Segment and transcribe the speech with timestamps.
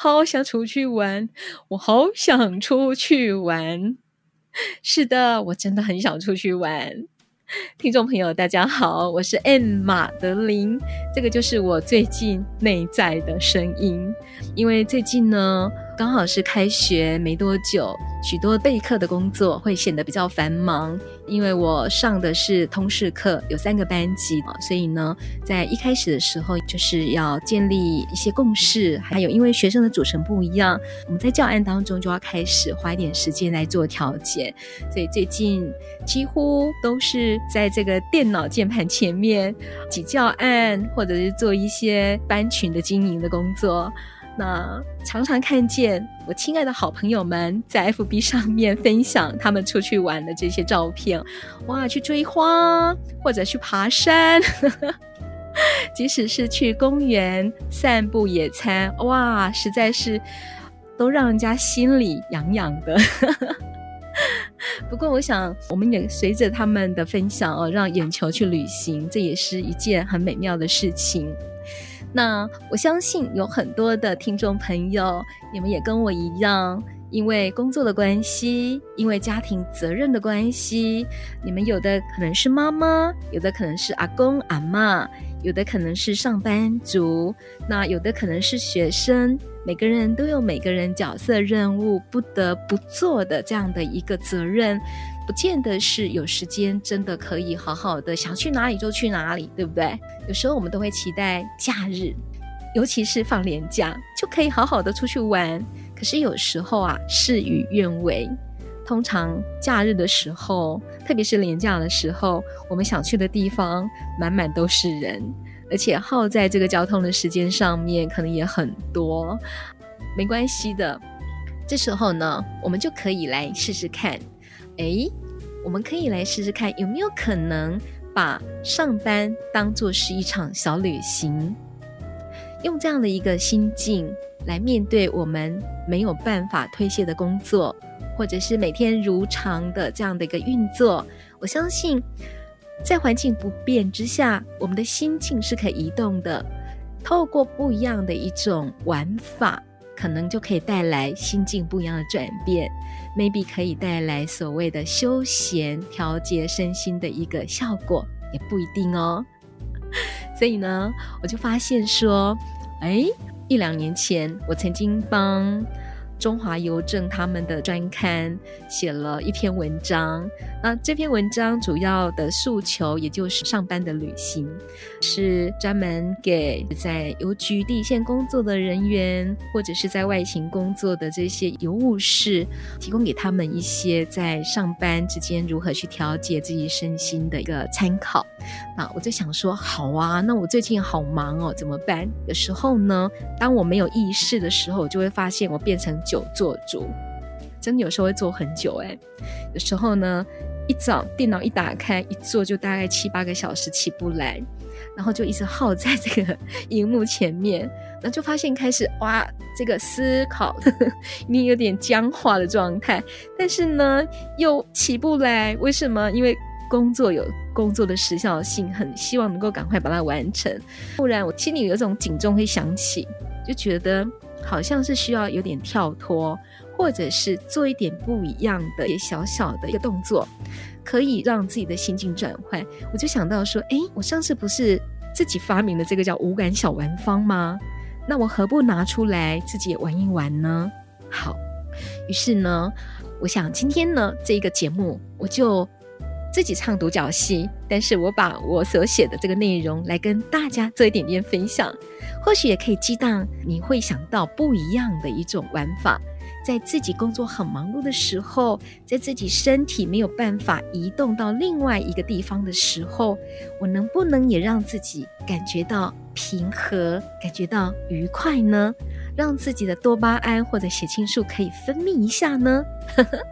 [0.00, 1.28] 好想出去玩，
[1.70, 3.96] 我好想出去玩。
[4.80, 7.04] 是的，我真的很想出去玩。
[7.76, 10.78] 听众朋友，大家好，我是 M 马德琳，
[11.12, 14.14] 这个就是我最近内在的声音。
[14.54, 17.92] 因为最近呢，刚好是开学没多久。
[18.22, 27.76] 许多备课的工作会显得比较繁忙，因为我上的是通识课，有三个班级，所以呢，在一开始的时候就是要建立
[28.12, 34.54] 一些共识，还有因为学生的组成不一样，我们在教案当中就要开始花一点时间来做调节，
[34.92, 35.68] 所以最近
[36.06, 39.52] 几乎都是在这个电脑键盘前面
[39.90, 43.92] 挤教案，或者是做一些班群的经营的工作。
[44.38, 51.20] 那常常看见我亲爱的好朋友们在 FB 上面分享他们出去玩的这些照片，
[51.66, 54.40] 哇，去追花或者去爬山，
[55.92, 60.20] 即使是去公园散步野餐，哇，实在是
[60.96, 62.96] 都让人家心里痒痒的。
[64.88, 71.28] 不过，我想我们也随着他们的分享哦，让眼球去旅行，这也是一件很美妙的事情。
[72.12, 75.22] 那我相信有很多的听众朋友，
[75.52, 81.06] 你们也跟我一样，因为工作的关系，因为家庭责任的关系，
[81.44, 85.06] 你们有的可能是妈妈，有的可能是阿公阿嬷，
[85.42, 87.34] 有的可能是上班族，
[87.68, 94.80] 那有的可能是学生，每个人都有每个人角色任务不得不做的这样的一个责任。
[95.28, 100.00] 不见得是有时间，真的可以好好的想去哪里就去哪里，对不对？
[100.26, 102.14] 有时候我们都会期待假日，
[102.74, 105.62] 尤其是放年假，就可以好好的出去玩。
[105.94, 108.26] 可是有时候啊，事与愿违。
[108.86, 113.86] 通常假日的时候，特别是年假的时候，我们想去的地方
[114.18, 115.22] 满满都是人，
[115.70, 119.38] 而且耗在这个交通的时间上面可能也很多。
[120.16, 120.98] 没关系的，
[121.66, 124.18] 这时候呢，我们就可以来试试看。
[124.78, 125.10] 诶，
[125.68, 127.78] 我们可以来试试看，有没有可能
[128.14, 131.54] 把上班当作是一场小旅行，
[132.62, 134.10] 用这样的一个心境
[134.46, 137.76] 来面对我们没有办法推卸的工作，
[138.16, 141.06] 或者是每天如常的这样的一个运作。
[141.38, 142.02] 我相信，
[142.82, 146.42] 在环境不变之下，我们的心境是可以移动的。
[147.04, 149.62] 透过不一样的一种玩法。
[149.98, 152.70] 可能就可以带来心境不一样的转变
[153.16, 159.24] ，maybe 可以带来所谓的休闲调节身心的一个效果，也不一定哦。
[160.38, 162.38] 所以呢，我就发现说，
[162.80, 163.04] 哎，
[163.48, 165.66] 一两年前我曾经帮。
[166.18, 168.36] 中华邮政他们的专刊
[168.68, 170.28] 写了一篇文章，
[170.62, 174.48] 那这篇文章主要的诉求，也就是上班的旅行，
[175.00, 182.44] 是专门给在邮局第一线工作的人员，或者是在外勤工作的这些邮务士，
[182.80, 188.26] 提供给他们一些在上班之间如何去调节自己身心的一个参考。
[188.76, 192.08] 那我就想说，好啊，那我最近好忙哦，怎么办？
[192.26, 193.08] 有时候呢，
[193.38, 195.96] 当我没有意识的时候，我就会发现我变成。
[196.08, 196.86] 久坐族，
[197.60, 198.96] 真的有时候会坐很久哎。
[199.52, 200.24] 有时候呢，
[200.66, 204.40] 一早电脑一打开，一坐就大概七八个小时起不来，
[204.96, 206.36] 然后就一直耗在这个
[206.70, 209.26] 荧幕前面，然后就发现开始哇，
[209.56, 210.86] 这个思考呵呵
[211.28, 213.02] 已经有点僵化的状态，
[213.38, 214.02] 但是呢
[214.38, 216.10] 又起不来，为什么？
[216.12, 216.34] 因为
[216.70, 220.58] 工作有工作的时效性，很希望能够赶快把它完成，
[220.96, 223.06] 不然我心里有一种警钟会响起，
[223.46, 224.06] 就觉得。
[224.44, 226.38] 好像是需要有点跳脱，
[226.76, 230.26] 或者是做一点不一样的、也小小的一个动作，
[230.84, 232.64] 可以让自己的心境转换。
[232.92, 234.80] 我就想到说，诶，我上次不是
[235.14, 237.58] 自己发明的这个叫五感小玩方吗？
[238.08, 240.70] 那我何不拿出来自己也玩一玩呢？
[241.10, 241.36] 好，
[242.08, 242.72] 于是呢，
[243.20, 245.68] 我想今天呢这个节目我就。
[246.30, 251.74] 自己唱独角戏，但是我把我所写的这个内容来跟大家做一点点分享，
[252.22, 256.00] 或许也可以激荡你会想到不一样的一种玩法。
[256.44, 263.18] 在自己工作很忙碌的时候，在自己身体没有办法移动到另外一个地方的时候，
[263.60, 268.74] 我能不能也让自己感觉到平和，感觉到愉快呢？
[269.14, 272.64] 让自己的多巴胺或者血清素可以分泌一下呢？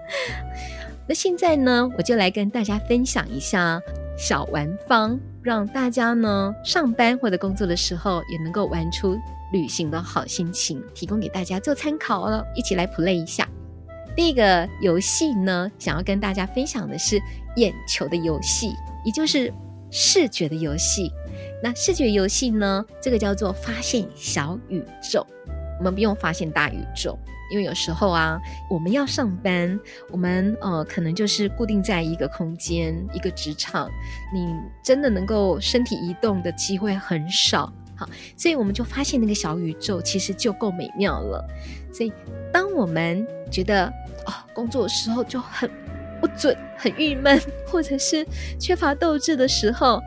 [1.09, 3.81] 那现在呢，我就来跟大家分享一下
[4.17, 9.17] 小玩方，让大家呢上班或者工作的时候也能够玩出
[9.53, 13.49] 旅行的好心情，提供给大家做参考了，一起来 play 一下。
[14.17, 17.21] 第一个游戏呢，想要跟大家分享的是
[17.57, 18.73] 眼球的游戏，
[19.05, 19.53] 也就是
[19.91, 21.13] 视觉的游戏。
[21.63, 24.83] 那视觉游戏呢，这个叫做发现小宇
[25.13, 25.27] 宙。
[25.79, 27.19] 我们不用发现大宇宙，
[27.51, 29.79] 因为有时候啊，我们要上班，
[30.11, 33.89] 我们呃可能就是固定在一个空间、一个职场，
[34.35, 37.73] 你真的能够身体移动的机会很少。
[37.97, 41.45] 好，所以我们就发现那个小宇宙其实就够美妙了。
[41.93, 42.13] 所以
[42.53, 43.87] 当我们觉得
[44.27, 45.71] 哦工作的时候就很
[46.21, 48.27] 不准、很郁闷，或者是
[48.59, 50.03] 缺乏斗志的时候，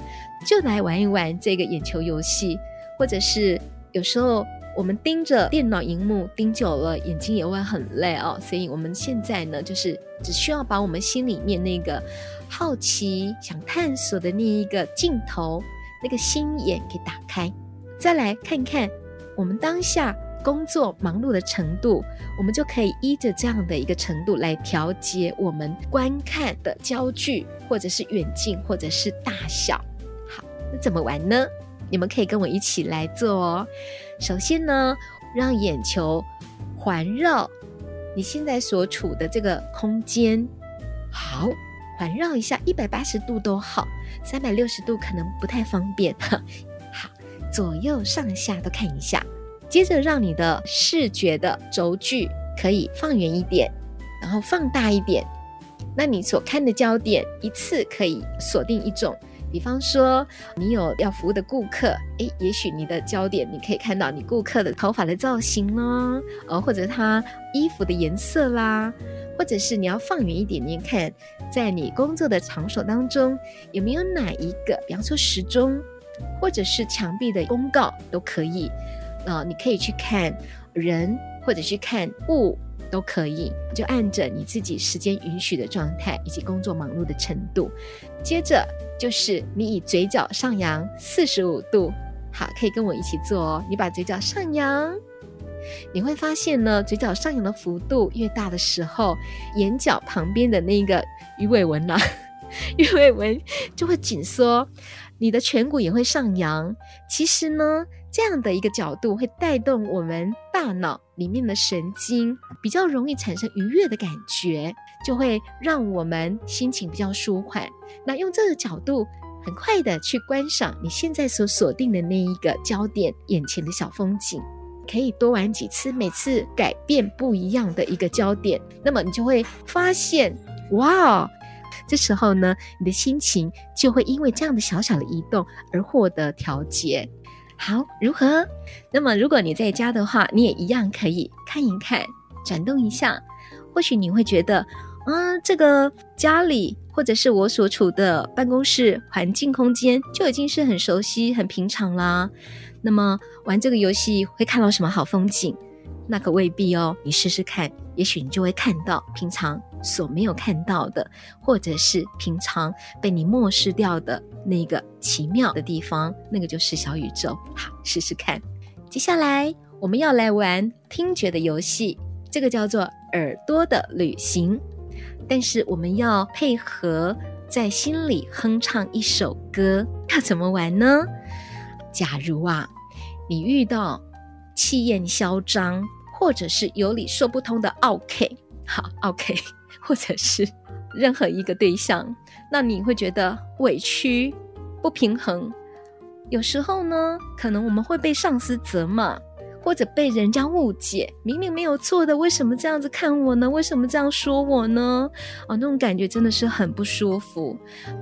[0.45, 2.59] 就来玩一玩这个眼球游戏，
[2.97, 3.59] 或者是
[3.93, 4.45] 有时候。
[4.75, 8.39] 我们盯着电脑荧幕盯久了，眼睛也会很累哦。
[8.41, 12.01] 所以我们现在呢，就是只需要把我们心里面那个
[12.47, 15.61] 好奇、想探索的那一个镜头、
[16.01, 17.51] 那个心眼给打开，
[17.97, 18.89] 再来看看
[19.35, 22.01] 我们当下工作忙碌的程度，
[22.37, 29.75] 我们就可以依着这样的一个程度来调节我们观看的焦距，或者是远近，或者是大小。
[30.29, 31.45] 好，那怎么玩呢？
[31.91, 33.67] 你们可以跟我一起来做哦。
[34.19, 34.95] 首先呢，
[35.33, 36.23] 让眼球
[36.77, 37.49] 环绕
[38.15, 40.45] 你现在所处的这个空间，
[41.11, 41.49] 好，
[41.97, 43.87] 环绕一下，一百八十度都好，
[44.23, 46.41] 三百六十度可能不太方便哈。
[46.91, 47.09] 好，
[47.51, 49.25] 左右上下都看一下。
[49.69, 52.27] 接着，让你的视觉的轴距
[52.61, 53.71] 可以放远一点，
[54.21, 55.25] 然后放大一点。
[55.95, 59.15] 那你所看的焦点一次可以锁定一种。
[59.51, 60.25] 比方说，
[60.55, 61.87] 你有要服务的顾客，
[62.19, 67.23] 诶，也许你的焦点，你可以看到你顾客的头发的造型啦，呃，或者他
[67.53, 68.93] 衣服的颜色啦，
[69.37, 71.11] 或者是你要放远一点点看，
[71.51, 73.37] 在你工作的场所当中，
[73.71, 75.79] 有没有哪一个，比方说时钟，
[76.39, 78.71] 或者是墙壁的公告都可以，
[79.25, 80.35] 呃，你可以去看
[80.73, 82.57] 人，或者去看物。
[82.91, 87.69] 都可以，就按着你自己时间允许的状态以及工作忙碌的程度。
[88.23, 88.67] 接着
[88.99, 91.91] 就是你以嘴角上扬四十五度，
[92.33, 93.65] 好，可以跟我一起做哦。
[93.69, 94.93] 你把嘴角上扬，
[95.93, 99.17] 你会发现呢，嘴角上扬的幅度越大的时候，
[99.55, 101.03] 眼角旁边的那个
[101.37, 101.97] 鱼尾纹呐、
[102.77, 103.41] 鱼尾纹
[103.75, 104.67] 就会紧缩，
[105.17, 106.75] 你的颧骨也会上扬。
[107.09, 107.85] 其实呢。
[108.11, 114.73] 这样的一个角度会带动我们大脑里面的神经，比较容易产生愉悦的感觉，
[115.05, 117.69] 就会让我们心情比较舒缓。
[118.05, 119.05] 那用这个角度，
[119.45, 124.41] 很快的去观赏你现在所锁定的那一个焦点，眼前的小风景，
[124.91, 130.35] 可以多玩几次，每次改变不一样的一个焦点，那么你就会发现，
[130.71, 131.29] 哇，
[131.87, 137.07] 这时候呢，你的心情就会因为这样的小小的移动而获得调节。
[137.61, 138.47] 好，如何？
[138.89, 142.01] 那么如果你在家的话，你也一样可以看一看，
[142.45, 143.21] 转动一下。
[143.73, 144.65] 或许你会觉得，
[145.05, 152.29] 嗯，这个家里或者是我所处的办公室环境空间就已经是很熟悉、很平常啦。
[152.81, 155.53] 那么玩这个游戏会看到什么好风景？
[156.09, 156.97] 那可未必哦。
[157.03, 164.21] 你试试看，也许你就会看到平常所没有看到的，或者是平常被你漠视掉的。
[164.45, 167.37] 那个奇妙的地方，那个就是小宇宙。
[167.55, 168.41] 好，试试看。
[168.89, 171.99] 接下来我们要来玩听觉的游戏，
[172.31, 172.81] 这个叫做
[173.13, 174.59] 耳朵的旅行。
[175.27, 177.15] 但是我们要配合
[177.47, 181.05] 在心里哼唱一首歌，要怎么玩呢？
[181.91, 182.67] 假如啊，
[183.29, 184.01] 你遇到
[184.55, 185.83] 气焰嚣张，
[186.19, 188.29] 或者是有理说不通的，OK，，
[188.67, 189.33] 好，，OK，，
[189.79, 190.45] 或者是
[190.93, 192.13] 任何一个对象。
[192.51, 194.35] 那你会觉得委屈、
[194.81, 195.49] 不平衡，
[196.29, 199.17] 有时候呢，可能我们会被上司责骂，
[199.63, 203.49] 或者被人家误解，明明没有错的，为什么这样子看我呢？
[203.49, 205.09] 为什么这样说我呢？
[205.47, 207.57] 哦，那种感觉真的是很不舒服。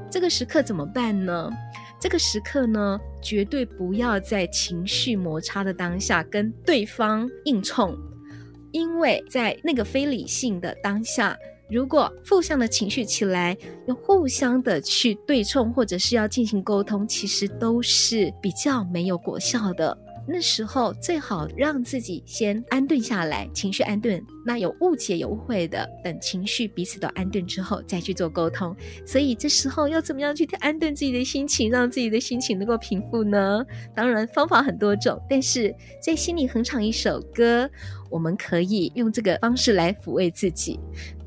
[0.10, 1.52] 这个时刻怎么办呢？
[2.00, 7.98] 这个时刻呢，绝对不要在情绪摩擦的当下跟对方硬冲，
[8.72, 11.36] 因为在那个非理性的当下。
[11.70, 19.98] 如果负向的情绪起来，要互相的去对冲，或者是要进行沟通，其实都是比较没有果效的。
[20.30, 24.22] 那时候最好让自己先安顿下来，情绪安顿。
[24.46, 28.76] 那有误解有误会的，等情绪彼此都安顿之后再去做沟通。
[29.06, 33.66] 所以这时候要怎么样去安顿自己的心情，让自己的心情能够平复呢？
[33.96, 37.70] 当然方法很多种，但是在心里哼唱一首歌，
[38.10, 40.80] 我们可以用这个方式来抚慰自己。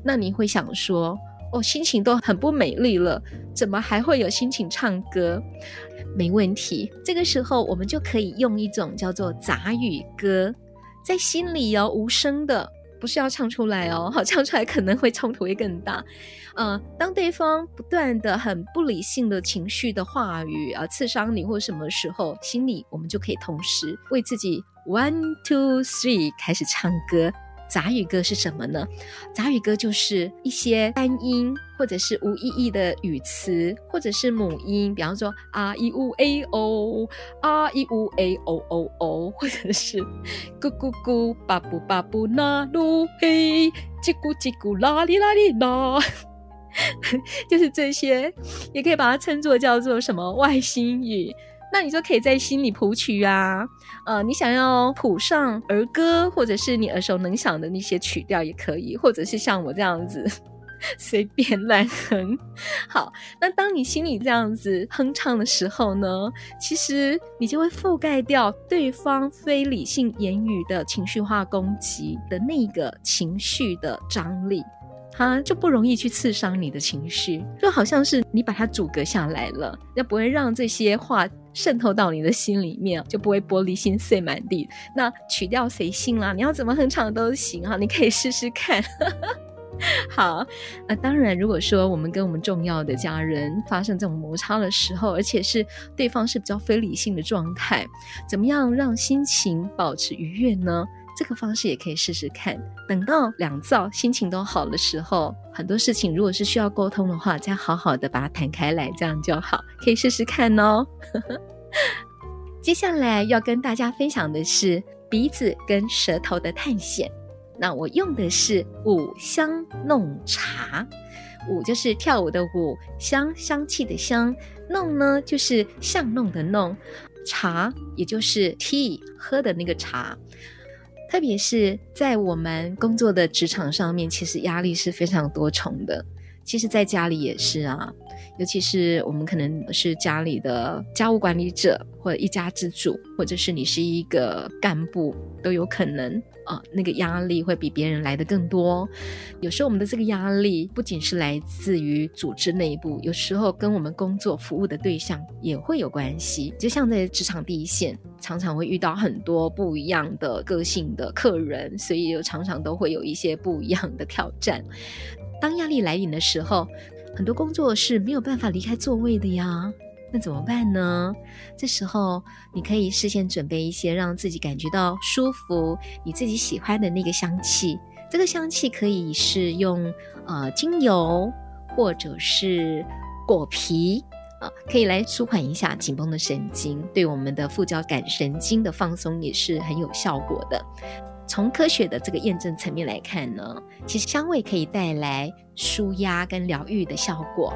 [0.03, 1.17] 那你会想说，
[1.51, 3.21] 哦，心情都很不美丽了，
[3.53, 5.41] 怎么还会有心情唱歌？
[6.15, 10.53] 没问题，这个时候我们就可以用一种叫做杂语歌，
[11.05, 16.03] 在心里哦，无声的，不是要唱出来哦， 好，唱出来可能会冲突会更大。
[16.55, 27.31] 呃，当对方不断的很不理性的情绪的话语啊，刺伤你或什么时候，心里我们就可以同时为自己 one two three 开始唱歌。
[27.71, 28.85] 杂语歌是什么呢？
[29.33, 37.07] 杂语歌就是一些单音，或者是无意义的语词，或者是母音，比方说啊一呜 a o
[37.41, 39.99] 啊一呜 a o o o，或者是
[40.59, 43.71] 咕咕咕巴布巴布那噜嘿
[44.03, 45.97] 叽咕叽咕啦哩啦哩啦，
[47.49, 48.33] 就是这些，
[48.73, 51.33] 也可以把它称作叫做什么外星语。
[51.71, 53.65] 那你就可以在心里谱曲啊，
[54.05, 60.25] 呃，你想要谱上儿歌，或者是你耳熟能详的那些曲调也可以，或者是像我这样子
[60.97, 62.37] 随便乱哼。
[62.89, 66.07] 好，那当你心里这样子哼唱的时候呢，
[66.59, 74.63] 其实你就会覆盖掉对方非理性言语的情绪化攻击的那个情绪的张力。
[75.13, 84.67] 它就不容易去刺伤你的情绪，就好像是你把它阻隔下来了，要不会让这些话渗透到你的心里面，就不会玻璃心碎满地。
[84.95, 88.83] 那曲调随性啦，你要怎么哼唱都行哈，你可以试试看。
[90.09, 90.45] 好，
[90.87, 95.65] 那当然，如果说我们跟我们重要的家人发生这种摩擦的时候，而且是
[95.95, 97.87] 对方是比较非理性的状态，
[98.29, 100.85] 怎么样让心情保持愉悦呢？
[101.17, 102.57] 这个方式也可以试试看。
[102.87, 109.63] 等到两造心情都好的时候，很多事情如果是需要沟通的话，再好好的把它谈开来，这样就好。
[109.83, 110.85] 可以试试看哦。
[112.61, 117.11] 接下来要跟大家分享的是鼻子跟舌头的探险。
[117.59, 120.87] 那我用的是五香弄茶，
[121.49, 124.35] 舞就是跳舞的舞，香香气的香，
[124.69, 126.75] 弄呢就是巷弄的弄，
[127.25, 130.17] 茶也就是 tea 喝的那个茶。
[131.11, 136.05] 特别是在我们工作的职场上面，其实压力是非常多重的。
[136.43, 137.91] 其实，在家里也是啊。
[138.39, 148.87] 尤其是我们可能是家里的家务管理者，或者一家之主，或者是你是一个干部，都有可能啊、那个压力会比别人来得更多。
[149.41, 156.53] 有时候我们的这个压力不仅是来自于组织内部，有时候跟我们工作服务的对象也会有关系。
[156.57, 164.63] 就像在职场第一线，常常会遇到很多不一样的个性的客人，所以又常常都会有一些不一样的挑战。
[165.41, 166.67] 当压力来临的时候，
[167.15, 169.73] 很多工作是没有办法离开座位的呀，
[170.13, 171.13] 那怎么办呢？
[171.57, 177.77] 这时候你可以事先准备一些让自己感觉到舒服、你自己喜欢的那个香气。
[178.09, 179.93] 这个香气可以是用
[180.27, 181.31] 呃精油
[181.75, 182.85] 或者是
[183.27, 184.03] 果皮
[184.41, 190.59] 啊、可以来舒缓一下紧绷的神经，对我们的副交感神经的放松也是很有效果的。
[191.31, 193.55] 从科学的这个验证层面来看呢，
[193.87, 197.53] 其实香味可以带来舒压跟疗愈的效果。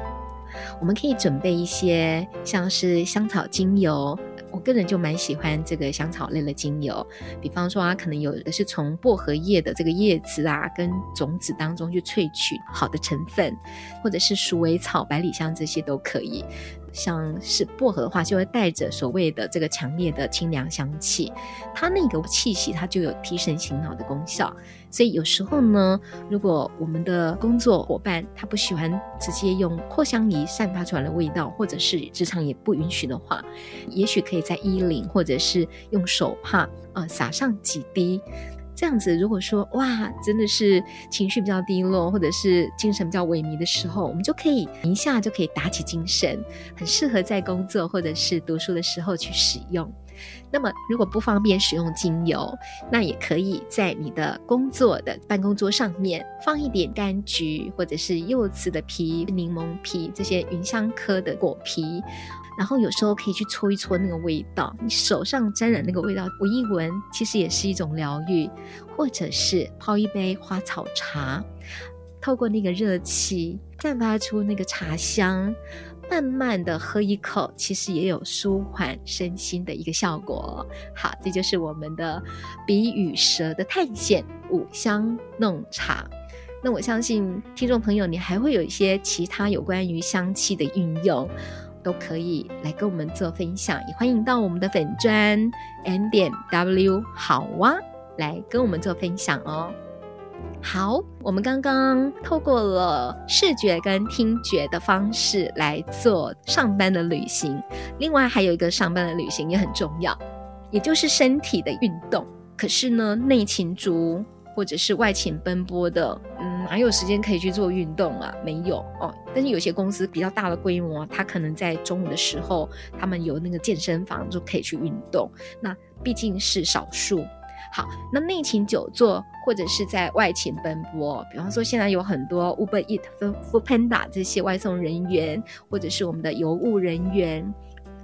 [0.80, 4.18] 我们可以准备一些像是香草精油，
[4.50, 7.06] 我个人就蛮喜欢这个香草类的精油。
[7.38, 13.54] 比方说啊，可能有的是从薄荷叶的这个叶子啊跟种子当中去萃取好的成分，
[14.02, 16.42] 或者是鼠尾草、百里香这些都可以。
[16.96, 21.30] 像是薄荷的话，就会带着所谓的这个强烈的清凉香气，
[21.74, 24.50] 它那个气息它就有提神醒脑的功效。
[24.90, 26.00] 所以有时候呢，
[26.30, 33.44] 如果我们的工作伙伴他不喜欢直接用扩香仪散发出来的味道，或者是职场也不允许的话，
[33.90, 38.22] 也许可以在衣领或者是用手帕啊撒上几滴。
[38.76, 46.38] 这样子，如果说哇，真的是情绪比较低落，或者是精神比较萎靡的时候，我们就可以一下就可以打起精神，
[46.76, 49.90] 很适合在工作或者是读书的时候去使用。
[50.50, 52.50] 那么，如果不方便使用精油，
[52.90, 62.02] 那也可以在你的工作的办公桌上面放一点柑橘，或者是柚子的皮、柠檬皮这些芸香科的果皮。
[62.58, 68.50] 然后有时候可以去搓一搓那个味道，你手上沾染那个味道，闻一闻，其实也是一种疗愈。
[68.96, 71.44] 或者是泡一杯花草茶，
[72.18, 75.54] 透过那个热气散发出那个茶香，
[76.10, 80.66] 慢慢的喝一口，其实也有舒缓身心的一个效果。
[80.94, 82.22] 好，这就是我们的
[82.66, 86.08] 鼻与舌的探险五香弄茶。
[86.64, 91.28] 那我相信听众朋友，你还会有一些其他有关于香气的运用，
[91.86, 93.80] 都可以来跟我们做分享。
[93.86, 95.38] 也欢迎到我们的粉专
[95.84, 97.76] n 点 w 好哇，
[98.18, 99.72] 来跟我们做分享哦。
[100.60, 107.62] 好，我们刚刚透过了视觉跟听觉的方式来做上班的旅行，
[108.00, 110.18] 另外还有一个上班的旅行也很重要，
[110.72, 112.26] 也就是身体的运动。
[112.56, 114.24] 可是呢，内勤族
[114.56, 118.34] 或者是外勤奔波的，嗯，哪有时间可以去做运动啊？
[118.44, 119.14] 没有哦。
[119.34, 122.68] 但是有些公司比较大的规模，他可能在中午的时候，
[122.98, 125.30] 他们有那个健身房就可以去运动。
[125.60, 127.24] 那毕竟是少数。
[127.72, 137.44] 好，那内勤久坐或者是在外勤奔波，比方说现在有很多 Uber Eat、Food Panda 这些外送人员，或者是我们的邮务人员，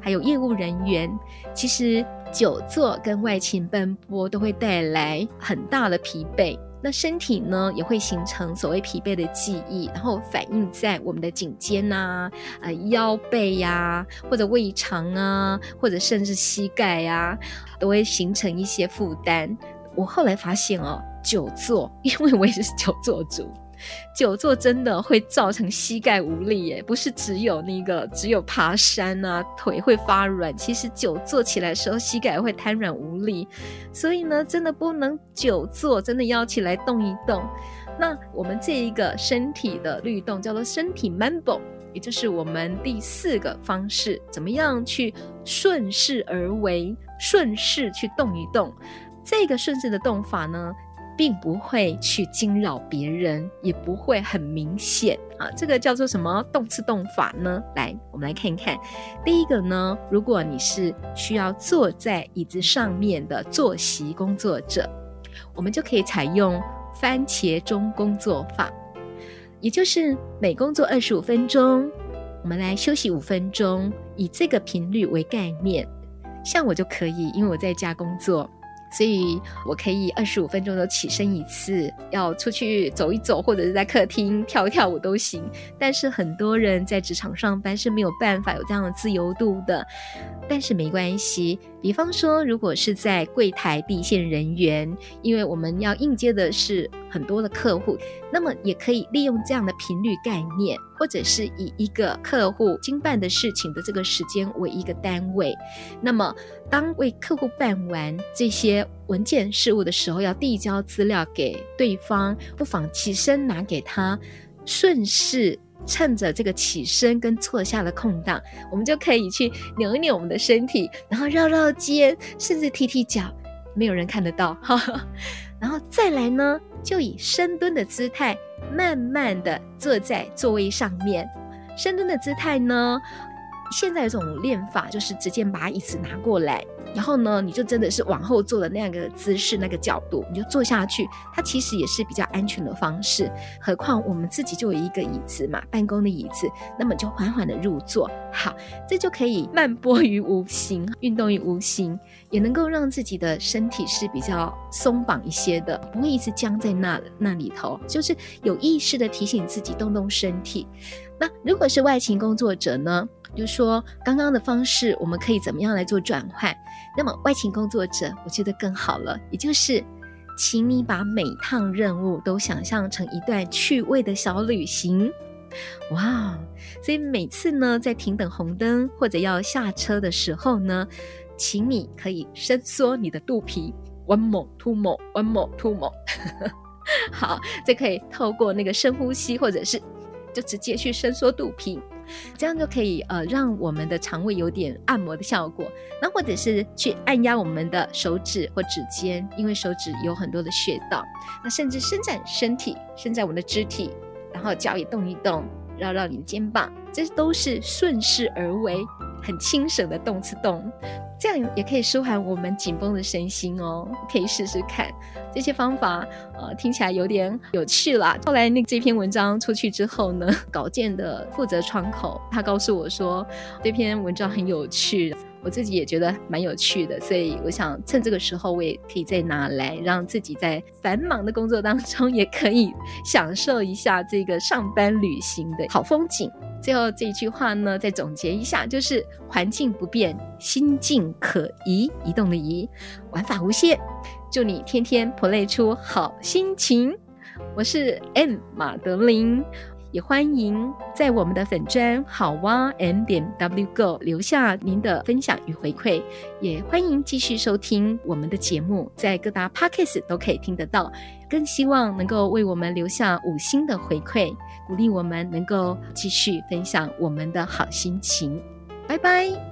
[0.00, 1.10] 还有业务人员，
[1.54, 6.58] 其实久坐跟外勤奔波都会带来很大的疲惫。
[6.82, 17.38] 那身体呢也会形成所谓疲惫的记忆，然后反映在我们的颈肩呐、呃腰背呀、啊，或者胃肠啊，或者甚至膝盖呀、啊，
[17.78, 19.56] 都会形成一些负担。
[19.94, 23.48] 我后来发现哦，久坐，因为我也是久坐族。
[24.14, 33.46] 久坐真的会造成膝盖无力耶，不是只有那个只有爬山啊，腿会发软，其实久坐起来的时候膝盖会瘫软无力，
[33.92, 37.42] 所以呢，真的不能久坐，真的要起来动一动。
[37.98, 41.60] 那我们这一个身体的律动叫做身体 Mambo，
[41.92, 45.12] 也就是我们第四个方式，怎么样去
[45.44, 48.72] 顺势而为，顺势去动一动。
[49.24, 50.72] 这个顺势的动法呢，
[51.16, 55.50] 并不会去惊扰别人，也不会很明显啊。
[55.56, 57.62] 这个叫做什么动次动法呢？
[57.76, 58.76] 来，我们来看一看。
[59.24, 64.88] 第一个呢，如果你是需要坐在椅子上面的坐席工作者，
[65.54, 66.60] 我们就可以采用
[66.94, 68.72] 番茄钟工作法，
[69.60, 71.90] 也就是每工作二十五分钟，
[72.42, 75.86] 我们来休息五分钟，以这个频率为概念。
[76.44, 78.50] 像我就可以，因为我在家工作。
[78.92, 85.42] 所以我可以二十五分钟都起身一次，要出去走一走，或者是在客厅跳一跳舞都行。
[85.78, 89.86] 但是很多人在职场上班是没有办法有这样的自由度的，
[90.48, 91.58] 但是没关系。
[91.80, 97.98] 比方说，如果是在柜台第一线人员，因为我们要应接的是很多的客户，
[98.32, 105.54] 那么也可以利用这样的频率概念，或者是以一个客户经办的事情的这个时间为一个单位。
[106.00, 106.34] 那么，
[106.70, 114.18] 当为客户办完这些文件事务的时候，要递交资料给对方，不妨起身拿给他，
[114.64, 115.58] 顺势。
[115.84, 123.24] 趁着这个起身跟坐下的空档，我们就可以去扭一扭我们的身体，然后绕绕肩，甚至踢踢脚，
[123.74, 124.54] 没有人看得到。
[124.62, 125.04] 哈哈，
[125.62, 128.36] 然后再来呢，就以深蹲的姿态，
[128.76, 131.24] 慢慢的坐在座位上面。
[131.76, 133.00] 深蹲的姿态呢，
[133.70, 136.64] 现在有种练法，就是直接把椅子拿过来。
[136.94, 141.08] 然后呢，你就真的是往后坐的那样个姿势、那个角度，你就坐下去。
[141.32, 143.30] 它其实也是比较安全的方式。
[143.60, 148.10] 何况我们自己就有一个椅子嘛，办公的椅子，那么就缓缓的入座。
[148.32, 148.54] 好，
[148.88, 151.98] 这就可以慢波于无形，运动于无形，
[152.30, 157.78] 也能够让自己的身体是比较松绑一些的，不会一直僵在那那里头。
[157.86, 160.66] 就是有意识的提醒自己动动身体。
[161.22, 163.08] 那如果是外勤工作者呢？
[163.36, 166.52] 就说刚刚的方式，我们可以怎么样来做转换？
[166.98, 169.84] 那么外勤工作者，我觉得更好了，也就是，
[170.36, 175.12] 请你把每趟任务都想象成一段趣味的小旅行。
[175.92, 176.36] 哇，
[176.82, 180.84] 所以每次呢，在停等红灯或者要下车的时候呢，
[181.36, 183.72] 请你可以伸缩你的肚皮
[184.08, 185.92] ，one more, two more, one more, two more。
[187.12, 189.80] 好，这可以透过那个深呼吸，或者是
[190.32, 191.80] 就直接去伸缩肚皮。
[192.36, 195.64] 这样就可以呃，让我们的肠胃有点按摩的效果。
[196.00, 201.04] 那或者是去按压我们的手指或指尖，因为手指有很多的穴道。
[201.44, 203.90] 那甚至伸展身体，伸展我们的肢体，
[204.34, 205.44] 然后脚也动一动，
[205.78, 208.84] 绕绕你的肩膀，这都是顺势而为。
[209.22, 210.70] 很轻省的动次动，
[211.18, 213.88] 这样也可以舒缓我们紧绷的身心哦。
[214.10, 214.90] 可以试试看
[215.32, 216.06] 这些方法，
[216.38, 218.18] 呃，听起来有点有趣啦。
[218.26, 223.26] 后来那这篇文章出去之后呢，稿件的负责窗口他告诉我说，
[223.62, 232.72] 这篇文章很有趣，我自己也觉得蛮有趣的，所以我想趁这个时候，我也可以再拿来让自己在繁忙的工作当中， 也可以
[233.04, 236.30] 享受一下这个上班旅行的好风景。
[236.62, 242.68] 最后这一句话呢，再总结一下，就是环境不变，心境可移，移动的移，
[243.10, 243.76] 玩法无限。
[244.30, 246.96] 祝你天天 play 出好心情。
[247.56, 249.44] 我是 M 马德琳。
[249.92, 256.02] 也欢迎在我们的粉砖好哇 m 点 w go 留下您的分享与回馈，
[256.40, 260.90] 也欢迎继续收听我们的节目，在各大 podcast 都可以听得到。
[261.30, 264.34] 更希望能够为我们留下五星的回馈，
[264.66, 268.42] 鼓励我们能够继续分享我们的好心情。
[268.88, 269.51] 拜拜。